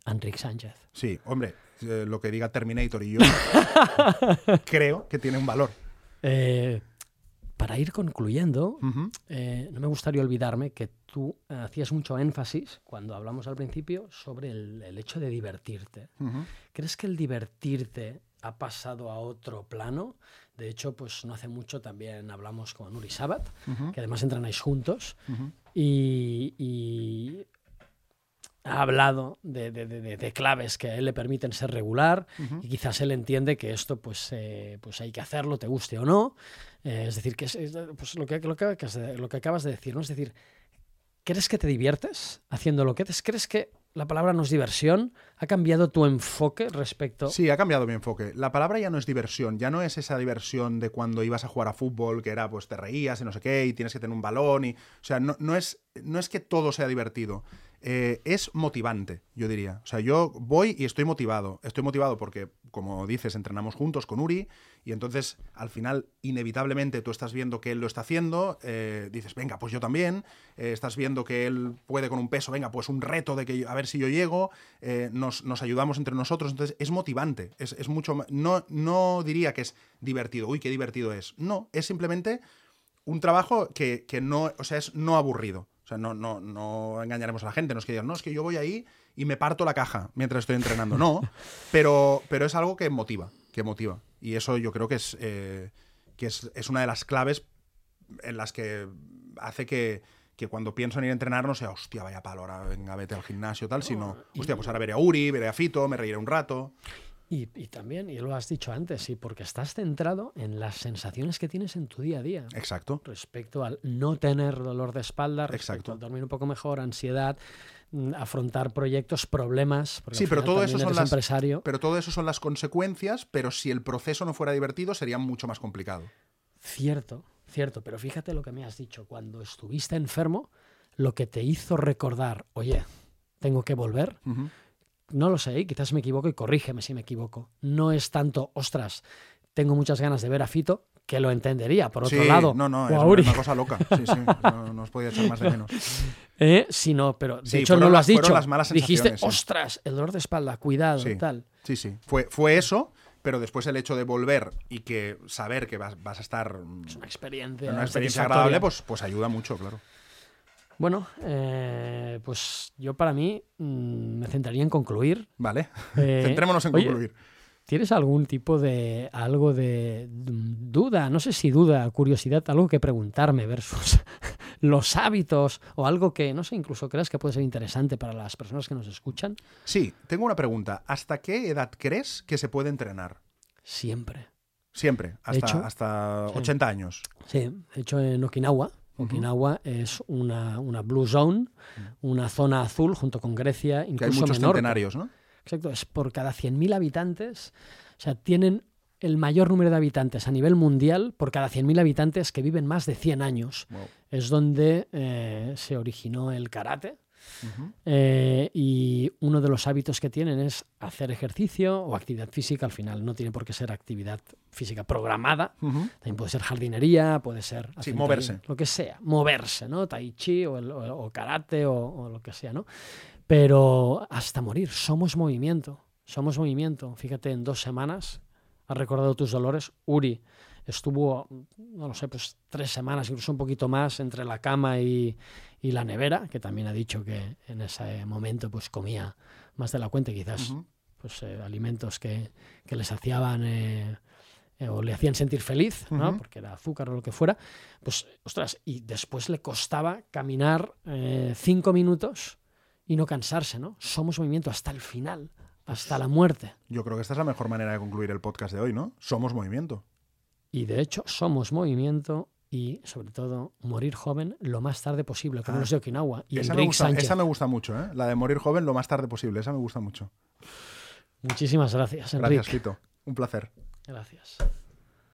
Enrique 0.08 0.38
Sánchez. 0.40 0.74
Sí, 0.94 1.20
hombre, 1.26 1.54
eh, 1.82 2.06
lo 2.08 2.20
que 2.22 2.32
diga 2.32 2.50
Terminator 2.52 3.04
y 3.04 3.12
yo 3.12 3.20
creo 4.66 5.08
que 5.08 5.20
tiene 5.20 5.38
un 5.38 5.46
valor. 5.46 5.70
Eh, 6.24 6.82
para 7.58 7.78
ir 7.78 7.92
concluyendo, 7.92 8.80
eh, 9.30 9.70
no 9.72 9.80
me 9.80 9.88
gustaría 9.88 10.22
olvidarme 10.22 10.72
que 10.72 10.88
tú 11.06 11.38
eh, 11.50 11.56
hacías 11.56 11.92
mucho 11.92 12.18
énfasis 12.18 12.82
cuando 12.84 13.16
hablamos 13.16 13.48
al 13.48 13.56
principio 13.56 14.08
sobre 14.12 14.52
el, 14.52 14.82
el 14.82 14.98
hecho 14.98 15.20
de 15.20 15.30
divertirte. 15.30 16.10
¿Crees 16.74 16.98
que 16.98 17.08
el 17.08 17.16
divertirte 17.16 18.22
ha 18.46 18.58
pasado 18.58 19.12
a 19.12 19.20
otro 19.20 19.64
plano. 19.64 20.16
De 20.56 20.70
hecho, 20.70 20.96
pues 20.96 21.26
no 21.26 21.34
hace 21.34 21.48
mucho 21.48 21.82
también 21.82 22.30
hablamos 22.30 22.74
con 22.74 22.96
Uri 22.96 23.10
Sabat, 23.10 23.50
que 23.94 24.00
además 24.00 24.22
entrenáis 24.24 24.60
juntos. 24.60 25.18
y, 25.74 27.46
ha 28.66 28.82
hablado 28.82 29.38
de, 29.44 30.32
claves 30.34 30.78
que 30.78 30.90
a 30.90 30.96
él 30.96 31.06
le 31.06 31.14
permiten 31.14 31.54
ser 31.54 31.70
regular 31.72 32.26
y 32.62 32.68
quizás 32.68 33.00
él 33.00 33.12
entiende 33.12 33.58
que 33.58 33.72
esto 33.72 34.02
pues, 34.02 34.30
eh, 34.32 34.80
pues 34.82 35.02
hay 35.02 35.12
que 35.12 35.22
hacerlo, 35.22 35.58
te 35.58 35.68
guste 35.68 36.00
o 36.00 36.06
no. 36.06 36.36
Eh, 36.84 37.06
es 37.08 37.16
decir, 37.16 37.36
que 37.36 37.46
es, 37.46 37.58
pues 37.96 38.16
lo, 38.16 38.26
que, 38.26 38.40
lo, 38.40 38.56
que, 38.56 38.76
lo 39.18 39.30
que 39.30 39.38
acabas 39.38 39.64
de 39.64 39.72
decir, 39.72 39.94
¿no? 39.94 40.02
Es 40.02 40.08
decir, 40.08 40.34
¿crees 41.24 41.48
que 41.48 41.60
te 41.60 41.68
diviertes 41.68 42.42
haciendo 42.50 42.84
lo 42.86 42.96
que 42.96 43.04
haces? 43.04 43.22
¿Crees 43.22 43.48
que 43.48 43.72
la 43.94 44.08
palabra 44.08 44.34
no 44.34 44.42
es 44.42 44.50
diversión? 44.50 45.14
¿Ha 45.38 45.46
cambiado 45.46 45.92
tu 45.92 46.06
enfoque 46.06 46.68
respecto? 46.70 47.30
Sí, 47.30 47.52
ha 47.52 47.58
cambiado 47.58 47.86
mi 47.86 47.94
enfoque. 47.94 48.34
La 48.36 48.52
palabra 48.52 48.80
ya 48.80 48.90
no 48.90 48.98
es 48.98 49.06
diversión, 49.06 49.60
ya 49.60 49.70
no 49.70 49.84
es 49.84 50.00
esa 50.00 50.18
diversión 50.18 50.80
de 50.80 50.90
cuando 50.90 51.24
ibas 51.24 51.46
a 51.46 51.48
jugar 51.48 51.68
a 51.68 51.74
fútbol, 51.74 52.24
que 52.24 52.32
era 52.32 52.50
pues 52.50 52.68
te 52.68 52.78
reías 52.78 53.22
y 53.22 53.26
no 53.26 53.32
sé 53.32 53.42
qué, 53.42 53.68
y 53.68 53.74
tienes 53.74 53.94
que 53.94 54.00
tener 54.00 54.16
un 54.16 54.24
balón, 54.24 54.66
y. 54.66 54.72
O 54.72 55.04
sea, 55.04 55.20
no, 55.20 55.36
no, 55.40 55.56
es, 55.56 55.80
no 56.04 56.18
es 56.18 56.30
que 56.30 56.40
todo 56.40 56.72
sea 56.72 56.88
divertido. 56.88 57.44
Eh, 57.88 58.20
es 58.26 58.50
motivante, 58.56 59.22
yo 59.36 59.48
diría. 59.48 59.80
O 59.84 59.86
sea, 59.86 60.00
yo 60.00 60.32
voy 60.32 60.76
y 60.76 60.86
estoy 60.86 61.06
motivado. 61.06 61.60
Estoy 61.62 61.84
motivado 61.84 62.18
porque, 62.18 62.50
como 62.72 63.06
dices, 63.06 63.36
entrenamos 63.36 63.76
juntos 63.76 64.08
con 64.08 64.20
Uri 64.20 64.48
y 64.84 64.92
entonces 64.92 65.38
al 65.54 65.70
final, 65.70 66.08
inevitablemente, 66.24 67.04
tú 67.04 67.12
estás 67.12 67.32
viendo 67.32 67.62
que 67.62 67.70
él 67.70 67.80
lo 67.80 67.86
está 67.86 68.02
haciendo, 68.02 68.58
eh, 68.64 69.10
dices, 69.12 69.36
venga, 69.36 69.60
pues 69.60 69.72
yo 69.72 69.80
también, 69.80 70.26
eh, 70.58 70.72
estás 70.72 70.96
viendo 70.96 71.24
que 71.26 71.46
él 71.46 71.76
puede 71.86 72.10
con 72.10 72.18
un 72.18 72.28
peso, 72.28 72.52
venga, 72.52 72.72
pues 72.72 72.90
un 72.90 73.02
reto 73.02 73.36
de 73.36 73.46
que 73.46 73.68
a 73.68 73.76
ver 73.76 73.86
si 73.86 74.00
yo 74.00 74.08
llego, 74.08 74.50
nos, 75.12 75.44
ayudamos 75.62 76.00
entre 76.00 76.16
nosotros, 76.16 76.54
entonces 76.54 76.76
es 76.80 76.90
motivante, 76.90 77.52
es, 77.60 77.88
mucho 77.88 78.26
no, 78.30 78.66
no 78.68 79.22
diría 79.24 79.54
que 79.54 79.62
es 79.62 79.76
divertido, 80.02 80.48
uy, 80.48 80.60
qué 80.60 80.72
divertido 80.72 81.14
es. 81.14 81.36
No, 81.38 81.70
es 81.72 81.86
simplemente 81.86 82.40
un 83.04 83.20
trabajo 83.20 83.70
que, 83.76 84.06
que 84.08 84.22
no, 84.22 84.54
o 84.58 84.64
sea, 84.64 84.80
es 84.80 84.96
no 84.96 85.18
aburrido. 85.18 85.68
O 85.86 85.88
sea, 85.88 86.00
no, 86.00 86.16
no, 86.16 86.42
no 86.42 87.04
engañaremos 87.04 87.44
a 87.44 87.46
la 87.46 87.52
gente, 87.52 87.76
no 87.76 87.80
es 87.80 87.86
que 87.86 87.92
digan, 87.92 88.08
no, 88.08 88.14
es 88.14 88.24
que 88.24 88.34
yo 88.34 88.42
voy 88.42 88.58
ahí 88.58 88.88
y 89.16 89.26
me 89.26 89.38
parto 89.38 89.66
la 89.66 89.76
caja 89.76 90.10
mientras 90.16 90.40
estoy 90.40 90.56
entrenando. 90.56 90.98
No, 90.98 91.22
pero, 91.72 92.24
pero 92.28 92.48
es 92.48 92.56
algo 92.56 92.76
que 92.76 92.90
motiva, 92.90 93.30
que 93.52 93.62
motiva. 93.62 94.00
Y 94.20 94.34
eso 94.34 94.58
yo 94.58 94.72
creo 94.72 94.88
que 94.88 94.96
es, 94.96 95.16
eh, 95.20 95.70
que 96.18 96.26
es, 96.26 96.70
una 96.70 96.82
de 96.82 96.88
las 96.88 97.06
claves 97.06 97.46
en 98.24 98.36
las 98.36 98.52
que 98.52 98.88
hace 99.38 99.68
que, 99.68 100.02
que 100.36 100.48
cuando 100.48 100.74
pienso 100.74 100.98
en 100.98 101.06
ir 101.06 101.10
a 101.12 101.14
entrenar 101.14 101.46
no 101.46 101.54
sea, 101.54 101.70
hostia, 101.70 102.02
vaya 102.02 102.24
palo, 102.24 102.42
ahora 102.42 102.64
venga, 102.64 102.96
vete 102.96 103.14
al 103.14 103.22
gimnasio, 103.22 103.68
tal, 103.70 103.84
sino, 103.84 104.18
hostia, 104.36 104.56
pues 104.56 104.68
ahora 104.68 104.80
veré 104.80 104.94
a 104.94 104.98
Uri, 104.98 105.30
veré 105.30 105.48
a 105.48 105.54
Fito, 105.54 105.88
me 105.88 105.98
reiré 105.98 106.18
un 106.18 106.26
rato. 106.26 106.74
Y, 107.28 107.48
también, 107.68 108.10
y 108.10 108.20
lo 108.20 108.36
has 108.36 108.48
dicho 108.48 108.72
antes, 108.72 109.02
sí, 109.02 109.16
porque 109.16 109.42
estás 109.42 109.74
centrado 109.74 110.32
en 110.36 110.60
las 110.60 110.76
sensaciones 110.76 111.40
que 111.40 111.48
tienes 111.48 111.76
en 111.76 111.88
tu 111.88 112.04
día 112.04 112.20
a 112.20 112.22
día. 112.22 112.48
Exacto. 112.54 113.02
Respecto 113.04 113.64
al 113.64 113.80
no 113.82 114.18
tener 114.18 114.62
dolor 114.62 114.94
de 114.94 115.02
espalda, 115.02 115.48
respecto 115.48 115.74
Exacto. 115.74 115.92
al 115.94 116.00
dormir 116.00 116.22
un 116.22 116.30
poco 116.30 116.46
mejor, 116.46 116.80
ansiedad, 116.80 117.36
mm, 117.92 118.14
afrontar 118.14 118.74
proyectos, 118.74 119.26
problemas. 119.26 120.04
Sí, 120.12 120.28
pero 120.28 120.44
todo 120.44 120.64
eso 120.64 120.78
son 120.78 120.96
las 120.96 121.12
Pero 121.64 121.80
todo 121.80 121.98
eso 121.98 122.12
son 122.12 122.28
las 122.28 122.40
consecuencias, 122.40 123.26
pero 123.26 123.50
si 123.50 123.72
el 123.72 123.82
proceso 123.82 124.24
no 124.26 124.36
fuera 124.36 124.52
divertido 124.52 124.94
sería 124.94 125.18
mucho 125.18 125.48
más 125.48 125.60
complicado. 125.60 126.04
Cierto, 126.60 127.24
cierto, 127.48 127.82
pero 127.82 127.98
fíjate 127.98 128.36
lo 128.36 128.44
que 128.44 128.52
me 128.52 128.66
has 128.66 128.78
dicho. 128.78 129.06
Cuando 129.06 129.42
estuviste 129.42 129.96
enfermo, 129.96 130.52
lo 130.96 131.16
que 131.16 131.26
te 131.26 131.42
hizo 131.42 131.76
recordar, 131.76 132.46
oye, 132.54 132.84
tengo 133.40 133.64
que 133.64 133.74
volver, 133.74 134.18
no 135.12 135.30
lo 135.30 135.38
sé, 135.38 135.66
quizás 135.68 135.94
me 135.94 136.00
equivoco 136.00 136.28
y 136.28 136.34
corrígeme 136.34 136.82
si 136.82 136.94
me 136.94 137.02
equivoco. 137.02 137.50
No 137.62 137.92
es 137.92 138.12
tanto, 138.12 138.52
ostras, 138.54 139.04
tengo 139.54 139.76
muchas 139.76 140.02
ganas 140.02 140.22
de 140.22 140.30
ver 140.30 140.42
a 140.42 140.48
Fito, 140.48 140.86
que 141.06 141.20
lo 141.20 141.32
entendería, 141.32 141.90
por 141.90 142.06
otro 142.06 142.24
lado. 142.24 142.54
No, 142.56 142.68
no, 142.68 142.88
es 142.88 143.28
una 143.28 143.34
cosa 143.34 143.56
loca. 143.56 143.78
Sí, 143.96 144.06
sí, 144.06 144.20
no, 144.74 144.84
os 144.84 144.90
podía 144.90 145.10
echar 145.10 145.28
más 145.28 145.40
de 145.40 145.50
menos. 145.50 145.72
Eh, 146.38 146.68
sí, 146.70 146.94
no, 146.94 147.18
pero 147.18 147.42
de 147.42 147.60
hecho 147.60 147.78
no 147.78 147.90
lo 147.90 147.98
has 147.98 148.08
dicho. 148.08 148.34
Dijiste, 148.74 149.16
ostras, 149.22 149.80
el 149.86 149.96
dolor 149.96 150.12
de 150.12 150.18
espalda, 150.18 150.58
cuidado, 150.58 151.02
tal. 151.18 151.46
Sí, 151.64 151.78
sí. 151.78 151.98
Fue, 152.06 152.28
fue 152.30 152.58
eso, 152.58 152.92
pero 153.22 153.40
después 153.40 153.66
el 153.68 153.78
hecho 153.78 153.96
de 153.96 154.04
volver 154.04 154.52
y 154.68 154.80
que 154.80 155.18
saber 155.28 155.66
que 155.66 155.78
vas, 155.78 155.96
a 156.06 156.12
estar. 156.20 156.60
Es 156.86 156.98
una 156.98 157.06
experiencia. 157.06 157.72
Una 157.72 157.84
experiencia 157.84 158.24
agradable, 158.24 158.60
pues, 158.60 158.82
pues 158.82 159.02
ayuda 159.02 159.30
mucho, 159.30 159.58
claro. 159.58 159.80
Bueno, 160.78 161.08
eh, 161.22 162.20
pues 162.24 162.74
yo 162.78 162.94
para 162.94 163.14
mí 163.14 163.44
mm, 163.58 164.20
me 164.20 164.28
centraría 164.28 164.62
en 164.62 164.70
concluir. 164.70 165.28
Vale, 165.38 165.70
eh, 165.98 166.22
centrémonos 166.26 166.66
en 166.66 166.72
concluir. 166.72 167.14
¿Tienes 167.66 167.92
algún 167.92 168.28
tipo 168.28 168.60
de 168.60 169.10
algo 169.12 169.52
de 169.52 170.08
duda, 170.12 171.10
no 171.10 171.20
sé 171.20 171.34
si 171.34 171.50
duda, 171.50 171.90
curiosidad, 171.90 172.44
algo 172.48 172.68
que 172.68 172.80
preguntarme 172.80 173.48
versus 173.48 174.00
los 174.60 174.96
hábitos 174.96 175.62
o 175.76 175.88
algo 175.88 176.14
que, 176.14 176.32
no 176.36 176.44
sé, 176.44 176.56
incluso 176.56 176.90
creas 176.90 177.10
que 177.10 177.18
puede 177.18 177.34
ser 177.34 177.42
interesante 177.42 177.98
para 177.98 178.14
las 178.14 178.38
personas 178.38 178.68
que 178.68 178.76
nos 178.76 178.88
escuchan? 178.88 179.36
Sí, 179.64 179.94
tengo 180.06 180.26
una 180.26 180.36
pregunta. 180.36 180.84
¿Hasta 180.86 181.22
qué 181.22 181.50
edad 181.50 181.72
crees 181.76 182.22
que 182.22 182.38
se 182.38 182.50
puede 182.50 182.70
entrenar? 182.70 183.22
Siempre. 183.64 184.28
Siempre, 184.72 185.16
hasta, 185.24 185.66
hasta 185.66 186.28
80 186.36 186.68
años. 186.68 187.02
Sí, 187.26 187.40
de 187.74 187.82
hecho 187.82 188.00
en 188.00 188.24
Okinawa, 188.24 188.70
Okinawa 188.98 189.62
es 189.64 190.04
una, 190.08 190.60
una, 190.60 190.82
blue 190.82 191.08
zone, 191.08 191.48
una 192.02 192.30
zona 192.30 192.62
azul 192.62 192.96
junto 192.96 193.20
con 193.20 193.36
Grecia, 193.36 193.86
incluso 193.86 193.98
que 193.98 194.06
hay 194.06 194.22
muchos 194.22 194.40
centenarios, 194.40 194.96
¿no? 194.96 195.10
Exacto, 195.44 195.70
es 195.70 195.86
por 195.86 196.12
cada 196.12 196.32
100.000 196.32 196.74
habitantes, 196.74 197.54
o 197.98 198.02
sea, 198.02 198.16
tienen 198.16 198.64
el 199.00 199.18
mayor 199.18 199.50
número 199.50 199.70
de 199.70 199.76
habitantes 199.76 200.28
a 200.28 200.32
nivel 200.32 200.56
mundial 200.56 201.14
por 201.16 201.32
cada 201.32 201.50
100.000 201.50 201.80
habitantes 201.80 202.32
que 202.32 202.42
viven 202.42 202.66
más 202.66 202.86
de 202.86 202.96
100 202.96 203.22
años. 203.22 203.68
Es 204.10 204.30
donde 204.30 204.88
eh, 204.92 205.54
se 205.56 205.78
originó 205.78 206.32
el 206.32 206.50
karate, 206.50 206.98
eh, 207.86 208.50
y 208.54 209.12
uno 209.20 209.42
de 209.42 209.50
los 209.50 209.68
hábitos 209.68 210.00
que 210.00 210.10
tienen 210.10 210.40
es 210.40 210.66
hacer 210.80 211.12
ejercicio 211.12 211.82
o 211.82 211.96
actividad 211.96 212.30
física. 212.30 212.66
Al 212.66 212.72
final 212.72 213.04
no 213.04 213.14
tiene 213.14 213.32
por 213.32 213.46
qué 213.46 213.54
ser 213.54 213.72
actividad 213.72 214.20
física 214.52 214.84
programada. 214.84 215.56
También 215.60 216.16
puede 216.16 216.32
ser 216.32 216.42
jardinería, 216.42 217.20
puede 217.24 217.42
ser... 217.42 217.70
moverse. 217.94 218.40
lo 218.48 218.56
que 218.56 218.66
sea. 218.66 218.98
Moverse, 219.02 219.68
¿no? 219.68 219.88
Tai 219.88 220.12
chi 220.14 220.46
o, 220.46 221.12
karate 221.12 221.66
o, 221.66 222.10
lo 222.10 222.22
que 222.22 222.34
sea, 222.34 222.54
¿no? 222.54 222.66
Pero 223.28 224.08
hasta 224.10 224.42
morir, 224.42 224.70
somos 224.70 225.18
movimiento. 225.18 225.86
Somos 226.06 226.38
movimiento. 226.38 226.96
Fíjate, 226.96 227.32
en 227.32 227.44
dos 227.44 227.62
semanas 227.62 228.22
has 228.68 228.78
recordado 228.78 229.16
tus 229.16 229.32
dolores. 229.32 229.72
Uri 229.86 230.22
estuvo, 230.66 231.28
no 231.58 231.88
lo 231.88 231.94
sé, 231.94 232.08
pues 232.08 232.38
tres 232.50 232.72
semanas, 232.72 233.10
incluso 233.10 233.32
un 233.32 233.38
poquito 233.38 233.68
más, 233.68 234.00
entre 234.00 234.26
la 234.26 234.40
cama 234.40 234.80
y, 234.80 235.18
y 235.62 235.72
la 235.72 235.84
nevera, 235.84 236.28
que 236.28 236.40
también 236.40 236.68
ha 236.68 236.74
dicho 236.74 237.04
que 237.04 237.38
en 237.48 237.62
ese 237.62 238.06
momento 238.06 238.50
pues 238.50 238.70
comía 238.70 239.16
más 239.56 239.72
de 239.72 239.80
la 239.80 239.90
cuenta, 239.90 240.12
quizás 240.12 240.54
pues 240.98 241.22
eh, 241.24 241.40
alimentos 241.42 242.00
que, 242.00 242.32
que, 242.66 242.76
les 242.76 242.92
hacían 242.92 243.44
eh, 243.44 243.98
eh, 244.58 244.70
o 244.70 244.82
le 244.82 244.94
hacían 244.94 245.16
sentir 245.16 245.42
feliz, 245.42 245.86
¿no? 245.92 246.18
porque 246.18 246.40
era 246.40 246.54
azúcar 246.54 246.90
o 246.90 246.96
lo 246.96 247.02
que 247.02 247.12
fuera, 247.12 247.38
pues 247.84 248.08
ostras, 248.24 248.60
y 248.66 248.80
después 248.82 249.30
le 249.30 249.40
costaba 249.40 250.02
caminar 250.12 250.74
cinco 251.36 251.74
minutos 251.74 252.40
y 252.86 252.96
no 252.96 253.06
cansarse, 253.06 253.60
¿no? 253.60 253.76
Somos 253.80 254.20
movimiento 254.20 254.50
hasta 254.50 254.72
el 254.72 254.82
final, 254.82 255.32
hasta 255.66 255.98
la 255.98 256.08
muerte. 256.08 256.56
Yo 256.70 256.84
creo 256.84 256.98
que 256.98 257.02
esta 257.02 257.14
es 257.14 257.18
la 257.18 257.24
mejor 257.24 257.50
manera 257.50 257.72
de 257.72 257.80
concluir 257.80 258.12
el 258.12 258.22
podcast 258.22 258.54
de 258.54 258.62
hoy, 258.62 258.74
¿no? 258.74 258.94
Somos 259.00 259.34
movimiento. 259.34 259.84
Y 260.56 260.66
de 260.66 260.80
hecho, 260.80 261.04
somos 261.06 261.52
movimiento 261.52 262.30
y 262.50 262.80
sobre 262.86 263.12
todo 263.12 263.56
morir 263.60 263.94
joven 263.94 264.38
lo 264.40 264.62
más 264.62 264.82
tarde 264.82 265.04
posible, 265.04 265.44
como 265.44 265.58
ah, 265.58 265.60
los 265.60 265.70
de 265.70 265.76
Okinawa. 265.76 266.24
Y 266.30 266.40
esa, 266.40 266.54
me 266.54 266.66
gusta, 266.66 266.90
esa 266.92 267.14
me 267.18 267.24
gusta 267.24 267.46
mucho, 267.46 267.78
¿eh? 267.78 267.90
la 267.94 268.08
de 268.08 268.16
morir 268.16 268.38
joven 268.38 268.66
lo 268.66 268.74
más 268.74 268.88
tarde 268.88 269.10
posible, 269.10 269.42
esa 269.42 269.52
me 269.52 269.58
gusta 269.58 269.82
mucho. 269.82 270.14
Muchísimas 271.24 271.76
gracias, 271.76 272.14
Enrique. 272.14 272.36
Gracias, 272.36 272.56
Quito. 272.56 272.78
Un 273.04 273.16
placer. 273.16 273.52
Gracias. 273.86 274.38